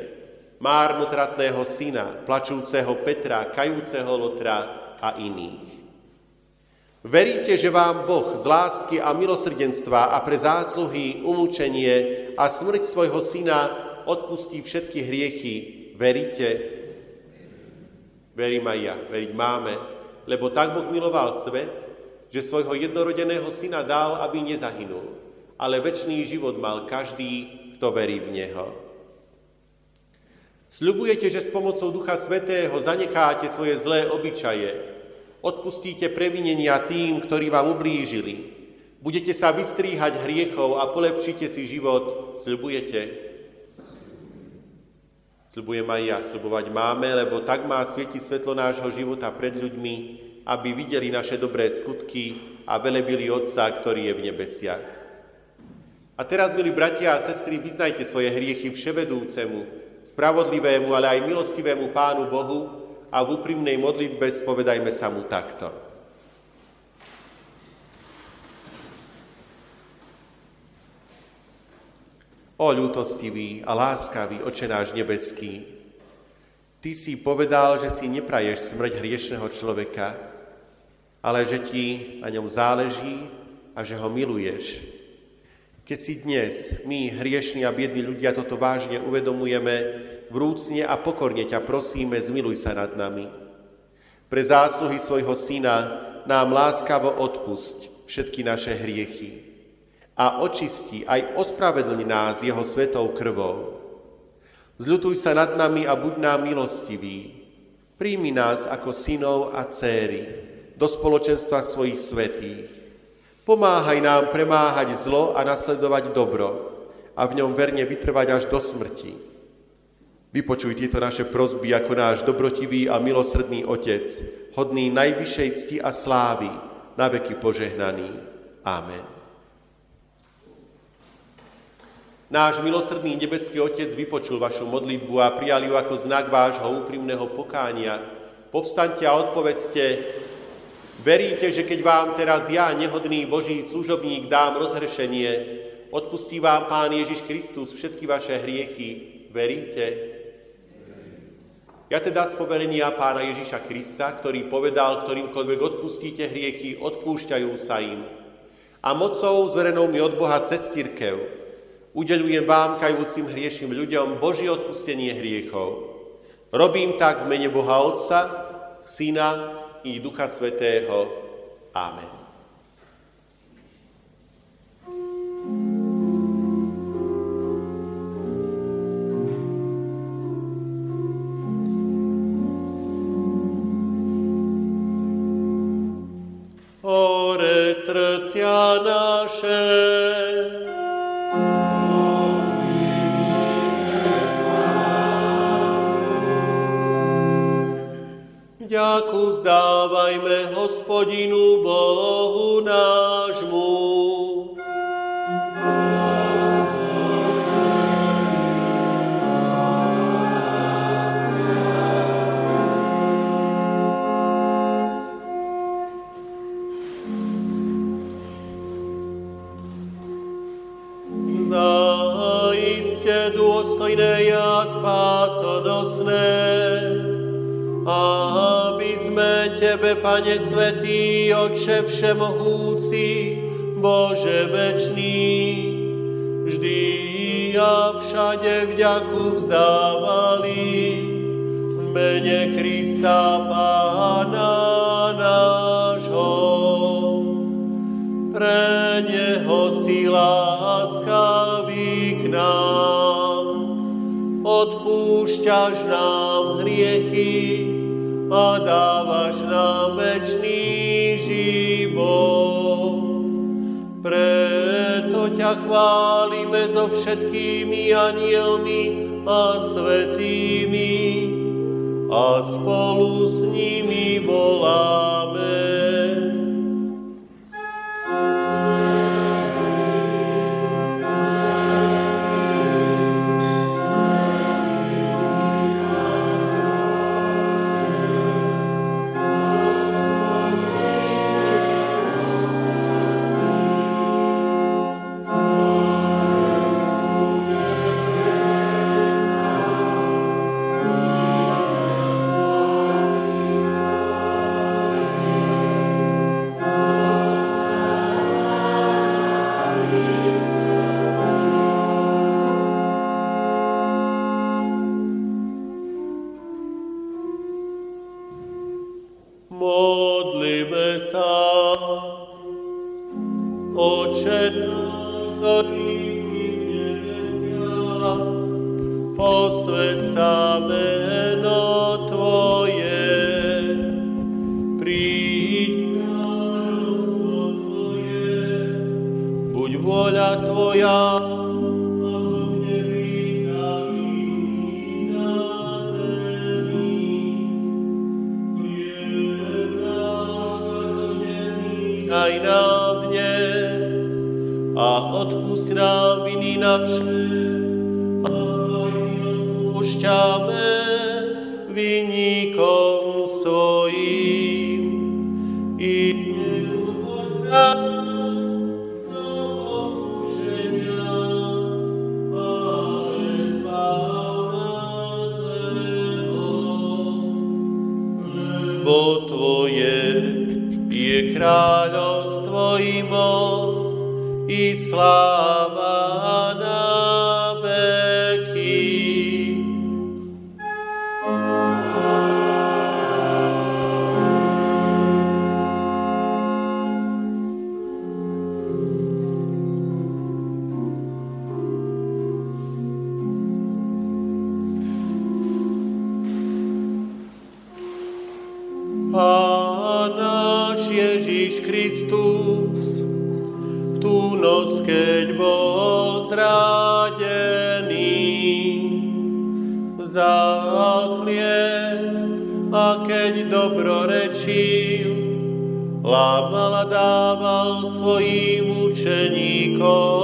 [0.59, 4.59] márnotratného syna, plačúceho Petra, kajúceho Lotra
[4.99, 5.80] a iných.
[7.01, 13.25] Veríte, že vám Boh z lásky a milosrdenstva a pre zásluhy, umúčenie a smrť svojho
[13.25, 13.73] syna
[14.05, 15.57] odpustí všetky hriechy?
[15.97, 16.49] Veríte?
[18.37, 19.73] Verím aj ja, veriť máme,
[20.29, 21.73] lebo tak Boh miloval svet,
[22.29, 25.17] že svojho jednorodeného syna dal, aby nezahynul,
[25.57, 27.49] ale väčší život mal každý,
[27.81, 28.77] kto verí v Neho.
[30.69, 35.00] Sľubujete, že s pomocou Ducha Svetého zanecháte svoje zlé obyčaje,
[35.41, 38.57] odpustíte previnenia tým, ktorí vám ublížili,
[39.01, 43.33] budete sa vystríhať hriechov a polepšíte si život, sľubujete?
[45.51, 49.95] Sľubujem aj ja, sľubovať máme, lebo tak má svietiť svetlo nášho života pred ľuďmi,
[50.47, 52.39] aby videli naše dobré skutky
[52.71, 54.87] a velebili Otca, ktorý je v nebesiach.
[56.15, 59.65] A teraz, milí bratia a sestry, vyznajte svoje hriechy vševedúcemu,
[60.07, 62.80] spravodlivému, ale aj milostivému Pánu Bohu
[63.11, 65.71] a v úprimnej modlitbe spovedajme sa mu takto.
[72.61, 75.81] O ľútostivý a láskavý oče náš nebeský,
[76.81, 80.17] Ty si povedal, že si nepraješ smrť hriešného človeka,
[81.21, 83.29] ale že ti na ňom záleží
[83.77, 84.81] a že ho miluješ.
[85.85, 91.61] Keď si dnes my, hriešní a biední ľudia, toto vážne uvedomujeme, vrúcne a pokorne ťa
[91.67, 93.27] prosíme, zmiluj sa nad nami.
[94.31, 99.51] Pre zásluhy svojho syna nám láskavo odpusť všetky naše hriechy
[100.15, 103.83] a očistí aj ospravedlň nás jeho svetou krvou.
[104.81, 107.41] Zľutuj sa nad nami a buď nám milostivý.
[108.01, 110.25] Príjmi nás ako synov a céry
[110.77, 112.69] do spoločenstva svojich svetých.
[113.45, 116.49] Pomáhaj nám premáhať zlo a nasledovať dobro
[117.13, 119.30] a v ňom verne vytrvať až do smrti.
[120.31, 124.07] Vypočuj tieto naše prozby ako náš dobrotivý a milosrdný Otec,
[124.55, 126.47] hodný najvyššej cti a slávy,
[126.95, 128.11] na veky požehnaný.
[128.63, 129.03] Amen.
[132.31, 137.99] Náš milosrdný nebeský Otec vypočul vašu modlitbu a prijal ju ako znak vášho úprimného pokánia.
[138.55, 139.85] Povstaňte a odpovedzte,
[141.01, 145.33] Veríte, že keď vám teraz ja, nehodný Boží služobník, dám rozhrešenie,
[145.89, 148.89] odpustí vám Pán Ježiš Kristus všetky vaše hriechy.
[149.33, 150.10] Veríte?
[151.91, 158.07] Ja teda z poverenia Pána Ježiša Krista, ktorý povedal, ktorýmkoľvek odpustíte hriechy, odpúšťajú sa im.
[158.79, 161.41] A mocou zverenou mi od Boha cez církev
[161.91, 165.91] udelujem vám, kajúcim hriešim ľuďom, Božie odpustenie hriechov.
[166.55, 168.21] Robím tak v mene Boha Otca,
[168.79, 171.11] Syna i Ducha Svetého.
[171.75, 172.20] Amen.
[186.91, 189.63] Ore srdcia naše,
[198.67, 203.90] Ďaku vzdávajme hospodinu Bohu nášmu.
[230.01, 233.37] Pane Svetý, Otče Všemohúci,
[233.77, 235.29] Bože večný,
[236.49, 236.81] vždy
[237.61, 240.65] a všade vďaku vzdávali
[241.77, 244.57] v mene Krista Pána
[245.21, 246.33] nášho.
[248.33, 251.05] Pre Neho si láskavý
[252.25, 253.45] k nám,
[254.49, 257.70] odpúšťaš nám hriechy,
[258.31, 260.63] a dávaš nám večný
[261.27, 263.03] život.
[264.07, 268.83] Preto ťa chválime so všetkými anielmi
[269.27, 270.95] a svetými
[272.07, 276.00] a spolu s nimi voláme.
[323.81, 328.29] Oče náš, ktorý si v nebesiach,
[329.17, 333.09] posved sa meno Tvoje,
[334.85, 338.29] príď kráľovstvo Tvoje,
[339.57, 341.01] buď vôľa Tvoja,
[356.71, 357.20] love.
[427.01, 430.20] dával svojim učeníkom.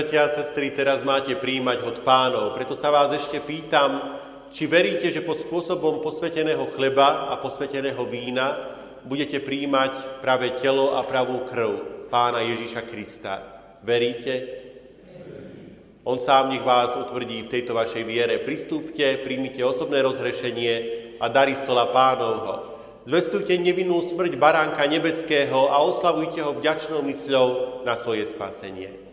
[0.00, 4.16] Bratia a sestry, teraz máte príjmať od pánov, preto sa vás ešte pýtam,
[4.48, 8.56] či veríte, že pod spôsobom posveteného chleba a posveteného vína
[9.04, 13.44] budete príjmať práve telo a pravú krv pána Ježíša Krista.
[13.84, 14.48] Veríte?
[16.08, 18.40] On sám nech vás utvrdí v tejto vašej viere.
[18.40, 20.74] Pristúpte, príjmite osobné rozhrešenie
[21.20, 22.72] a dary stola pánovho.
[23.04, 27.48] Zvestujte nevinnú smrť baránka nebeského a oslavujte ho vďačnou mysľou
[27.84, 29.09] na svoje spasenie.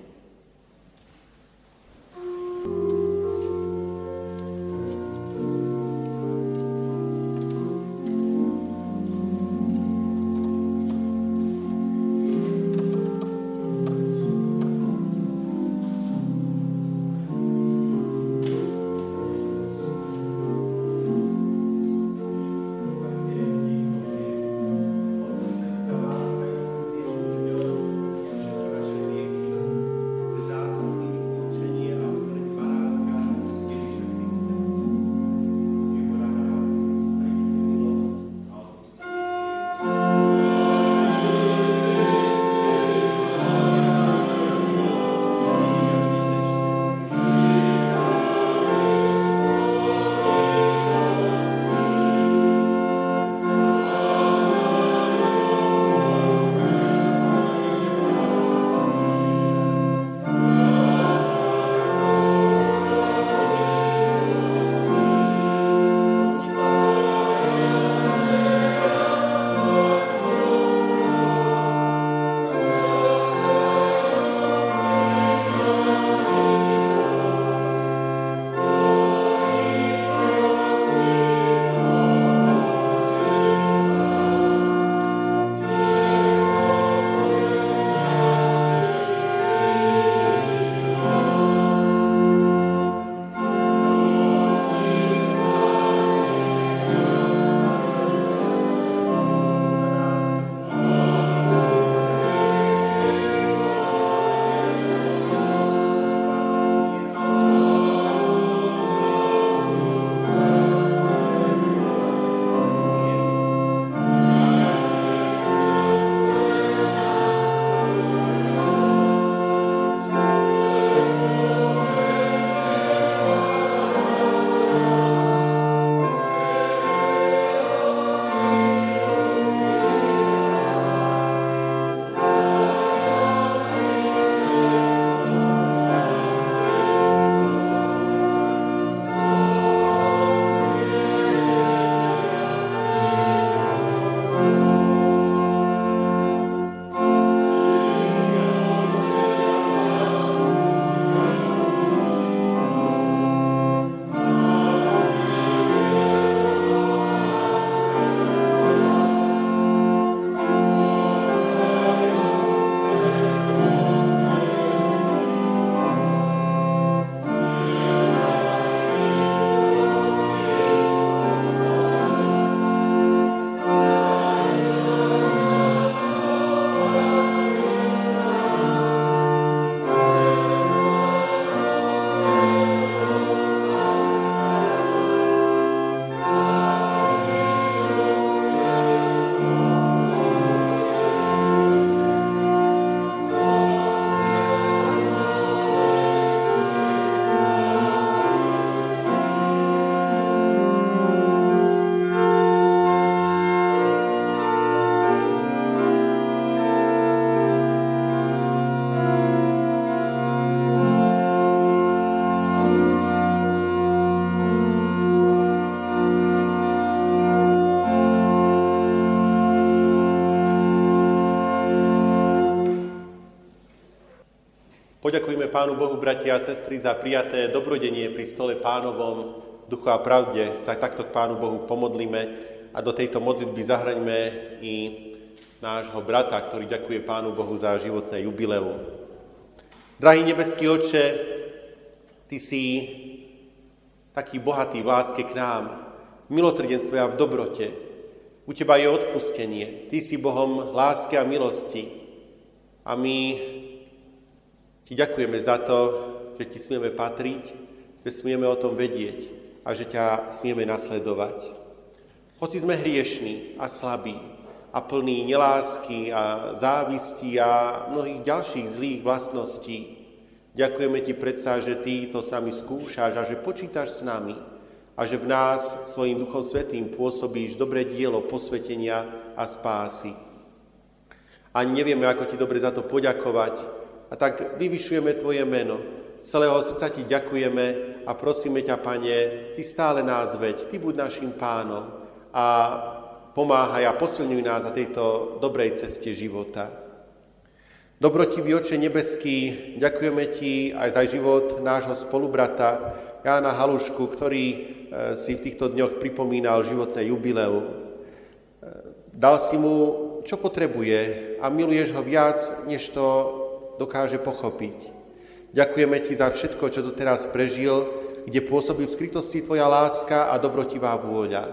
[225.48, 229.40] Poďakujme Pánu Bohu, bratia a sestry, za prijaté dobrodenie pri stole pánovom
[229.72, 230.60] duchu a pravde.
[230.60, 232.22] Sa takto k Pánu Bohu pomodlíme
[232.76, 234.20] a do tejto modlitby zahraňme
[234.60, 234.76] i
[235.64, 238.76] nášho brata, ktorý ďakuje Pánu Bohu za životné jubileum.
[239.96, 241.06] Drahý nebeský oče,
[242.28, 242.64] Ty si
[244.12, 245.96] taký bohatý v láske k nám,
[246.28, 247.72] v milosrdenstve a v dobrote.
[248.44, 249.88] U Teba je odpustenie.
[249.88, 251.88] Ty si Bohom lásky a milosti.
[252.84, 253.56] A my
[254.88, 255.78] Ti ďakujeme za to,
[256.40, 257.44] že Ti smieme patriť,
[258.08, 259.36] že smieme o tom vedieť
[259.68, 261.44] a že ťa smieme nasledovať.
[262.40, 264.16] Hoci sme hriešní a slabí
[264.72, 270.08] a plní nelásky a závisti a mnohých ďalších zlých vlastností,
[270.56, 274.40] ďakujeme Ti predsa, že Ty to s nami skúšaš a že počítaš s nami
[274.96, 279.04] a že v nás svojim Duchom Svetým pôsobíš dobré dielo posvetenia
[279.36, 280.16] a spásy.
[281.52, 283.77] Ani nevieme, ako Ti dobre za to poďakovať,
[284.08, 285.80] a tak vyvyšujeme Tvoje meno.
[286.18, 287.66] Z celého srdca Ti ďakujeme
[288.08, 289.18] a prosíme ťa, Pane,
[289.54, 291.84] Ty stále nás veď, Ty buď našim pánom
[292.34, 292.46] a
[293.36, 296.72] pomáhaj a posilňuj nás na tejto dobrej ceste života.
[297.98, 299.38] Dobrotivý oče nebeský,
[299.82, 302.94] ďakujeme Ti aj za život nášho spolubrata
[303.26, 304.58] Jána Halušku, ktorý e,
[305.18, 307.66] si v týchto dňoch pripomínal životné jubileum.
[307.66, 307.74] E,
[309.10, 309.76] dal si mu,
[310.22, 310.98] čo potrebuje
[311.42, 312.38] a miluješ ho viac,
[312.70, 313.06] než to
[313.78, 314.94] dokáže pochopiť.
[315.56, 317.88] Ďakujeme Ti za všetko, čo tu teraz prežil,
[318.28, 321.48] kde pôsobí v skrytosti Tvoja láska a dobrotivá vôľa.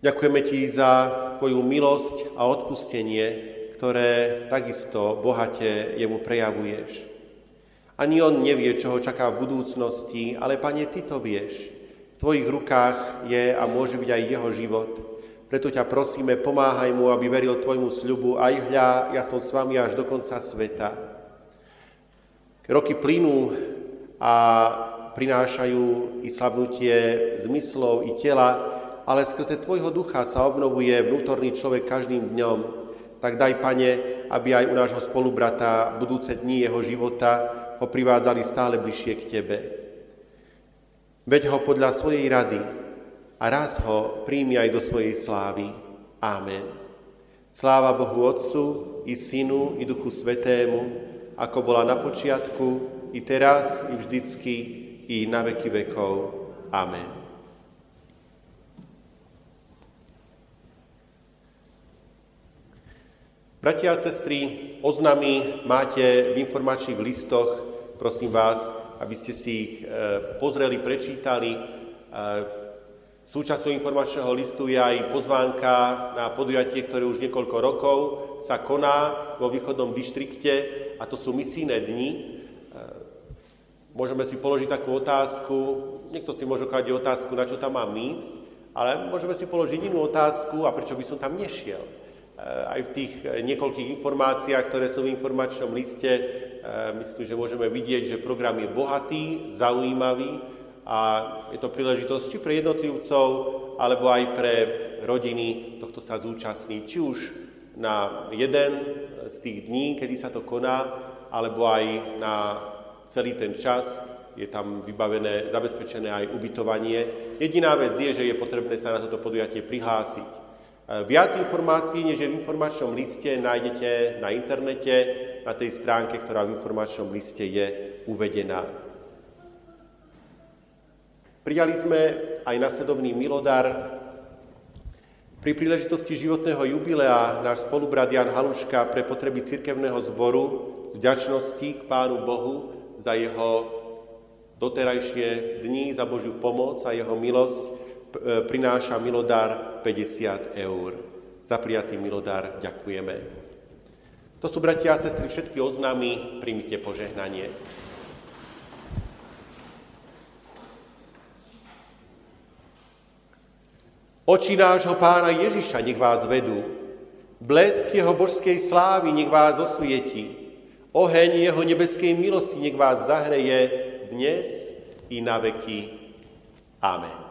[0.00, 0.90] Ďakujeme Ti za
[1.38, 3.26] Tvoju milosť a odpustenie,
[3.76, 7.04] ktoré takisto bohate jemu prejavuješ.
[8.00, 11.68] Ani on nevie, čo ho čaká v budúcnosti, ale Pane, Ty to vieš.
[12.16, 14.92] V Tvojich rukách je a môže byť aj jeho život.
[15.46, 19.78] Preto ťa prosíme, pomáhaj mu, aby veril tvojmu sľubu, aj hľa, ja som s vami
[19.78, 20.90] až do konca sveta.
[22.66, 23.54] Roky plynú
[24.18, 24.34] a
[25.14, 26.94] prinášajú i slabnutie
[27.46, 28.58] zmyslov, i tela,
[29.06, 32.58] ale skrze Tvojho ducha sa obnovuje vnútorný človek každým dňom.
[33.22, 33.90] Tak daj, Pane,
[34.26, 39.58] aby aj u nášho spolubrata budúce dni jeho života ho privádzali stále bližšie k Tebe.
[41.22, 42.85] Veď ho podľa svojej rady,
[43.36, 45.68] a raz ho príjmi aj do svojej slávy.
[46.20, 46.64] Amen.
[47.52, 48.64] Sláva Bohu Otcu,
[49.06, 50.80] i Synu, i Duchu Svetému,
[51.36, 54.54] ako bola na počiatku, i teraz, i vždycky,
[55.08, 56.12] i na veky vekov.
[56.72, 57.08] Amen.
[63.62, 67.64] Bratia a sestry, oznamy máte v informačných listoch,
[67.98, 68.68] prosím vás,
[69.00, 69.84] aby ste si ich e,
[70.38, 71.56] pozreli, prečítali.
[73.26, 75.74] Súčasťou informačného listu je aj pozvánka
[76.14, 77.98] na podujatie, ktoré už niekoľko rokov
[78.38, 80.54] sa koná vo východnom dištrikte
[81.02, 82.10] a to sú misijné dni.
[82.14, 82.18] E,
[83.98, 85.58] môžeme si položiť takú otázku,
[86.14, 88.38] niekto si môže kladť otázku, na čo tam mám ísť,
[88.78, 91.82] ale môžeme si položiť inú otázku a prečo by som tam nešiel.
[91.82, 91.90] E,
[92.46, 93.12] aj v tých
[93.42, 96.22] niekoľkých informáciách, ktoré sú v informačnom liste, e,
[97.02, 100.55] myslím, že môžeme vidieť, že program je bohatý, zaujímavý,
[100.86, 100.98] a
[101.50, 103.28] je to príležitosť či pre jednotlivcov,
[103.82, 104.54] alebo aj pre
[105.02, 107.18] rodiny tohto sa zúčastní, či už
[107.74, 110.86] na jeden z tých dní, kedy sa to koná,
[111.34, 111.84] alebo aj
[112.22, 112.34] na
[113.10, 113.98] celý ten čas,
[114.36, 117.34] je tam vybavené, zabezpečené aj ubytovanie.
[117.40, 120.28] Jediná vec je, že je potrebné sa na toto podujatie prihlásiť.
[120.28, 120.38] E,
[121.08, 124.94] viac informácií, než je v informačnom liste, nájdete na internete,
[125.40, 128.85] na tej stránke, ktorá v informačnom liste je uvedená.
[131.46, 132.00] Prijali sme
[132.42, 133.94] aj nasledovný milodar.
[135.38, 141.86] Pri príležitosti životného jubilea náš spolubrat Jan Haluška pre potreby cirkevného zboru z vďačnosti k
[141.86, 143.70] Pánu Bohu za jeho
[144.58, 147.70] doterajšie dní, za Božiu pomoc a jeho milosť e,
[148.50, 150.98] prináša milodár 50 eur.
[151.46, 153.22] Za prijatý milodár ďakujeme.
[154.42, 157.54] To sú, bratia a sestry, všetky oznámy, príjmite požehnanie.
[164.26, 166.66] Oči nášho pána Ježiša nech vás vedú.
[167.38, 170.34] Blesk jeho božskej slávy nech vás osvieti.
[170.90, 173.70] Oheň jeho nebeskej milosti nech vás zahreje
[174.10, 174.74] dnes
[175.14, 175.94] i na veky.
[176.82, 177.25] Amen.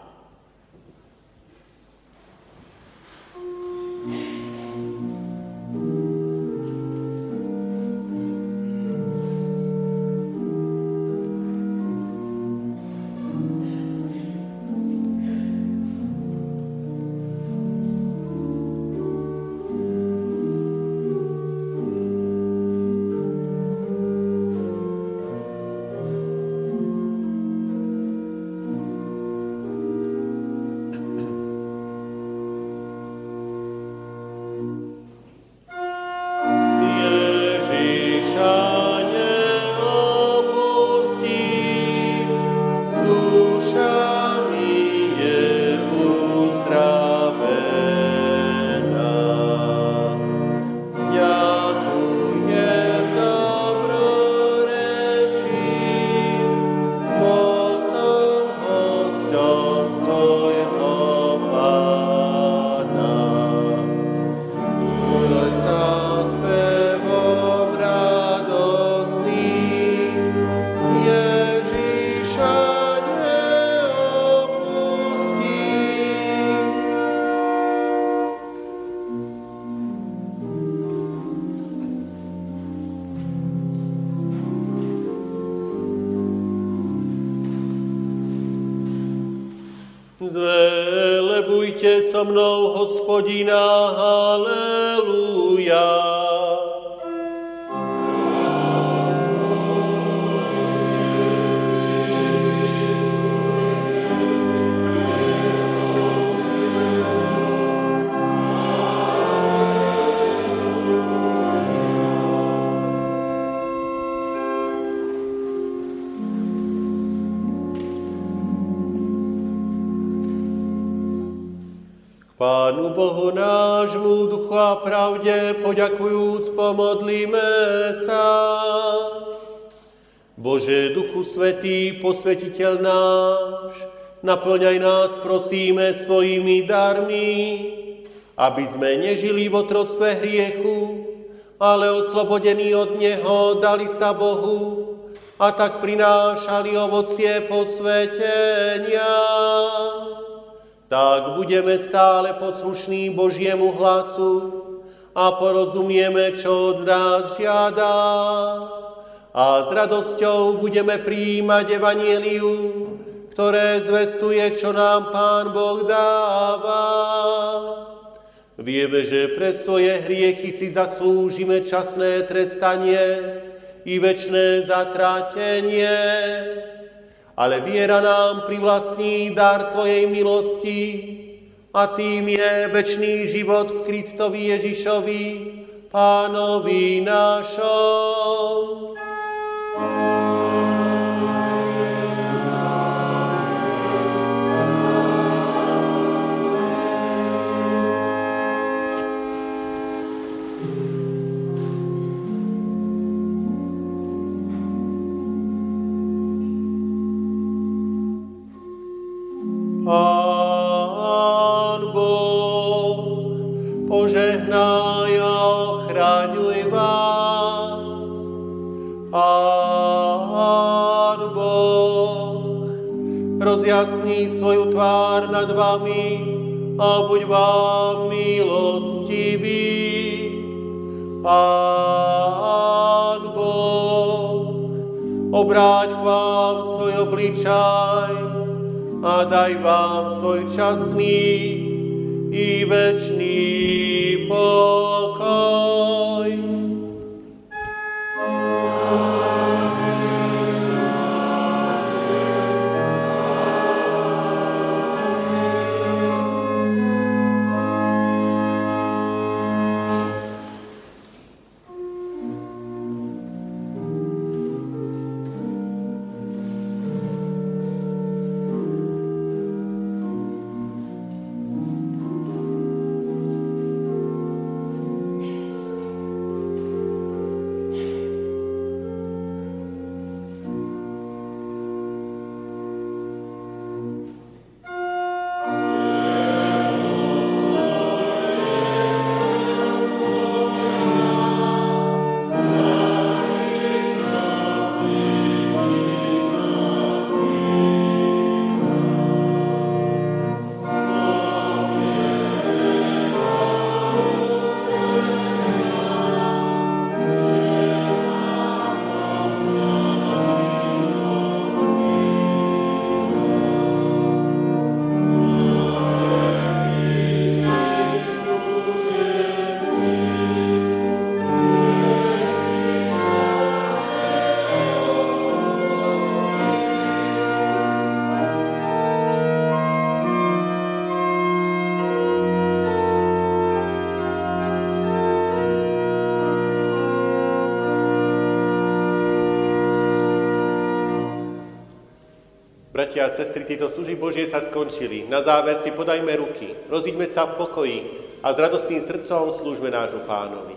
[90.30, 93.62] Zvelebujte so mnou hospodina,
[93.98, 95.86] haleluja.
[122.96, 127.52] Bohu nášmu, duchu a pravde, poďakujúc, pomodlíme
[128.08, 128.24] sa.
[130.39, 133.74] Bože, Duchu Svetý, posvetiteľ náš,
[134.24, 137.32] naplňaj nás, prosíme, svojimi darmi,
[138.39, 141.08] aby sme nežili v otroctve hriechu,
[141.60, 144.96] ale oslobodení od Neho dali sa Bohu
[145.39, 149.12] a tak prinášali ovocie posvetenia
[150.88, 154.54] tak budeme stále poslušní Božiemu hlasu
[155.16, 157.96] a porozumieme, čo od nás žiada.
[159.36, 163.00] A s radosťou budeme príjmať Evangelium,
[163.36, 166.84] ktoré zvestuje, čo nám Pán Boh dáva.
[168.56, 173.04] Vieme, že pre svoje hriechy si zaslúžime časné trestanie
[173.84, 175.92] i večné zatrátenie
[177.38, 180.82] ale viera nám privlastní dar Tvojej milosti
[181.74, 185.24] a tým je večný život v Kristovi Ježišovi,
[185.92, 188.96] Pánovi našom.
[213.96, 215.36] Požehnaj a
[215.72, 218.12] ochraňuj vás.
[219.08, 222.68] Pán Boh
[223.39, 226.08] rozjasní svoju tvár nad vami
[226.76, 229.64] a buď vám milostivý.
[231.24, 234.60] Pán Boh
[235.32, 238.12] obráť k vám svoj obličaj
[239.08, 241.64] a daj vám svoj časný
[242.36, 245.75] i večný pokoj.
[342.96, 345.04] Bratia a sestry, tieto služby Božie sa skončili.
[345.12, 347.78] Na záver si podajme ruky, rozíďme sa v pokoji
[348.24, 350.55] a s radostným srdcom slúžme nášmu pánovi.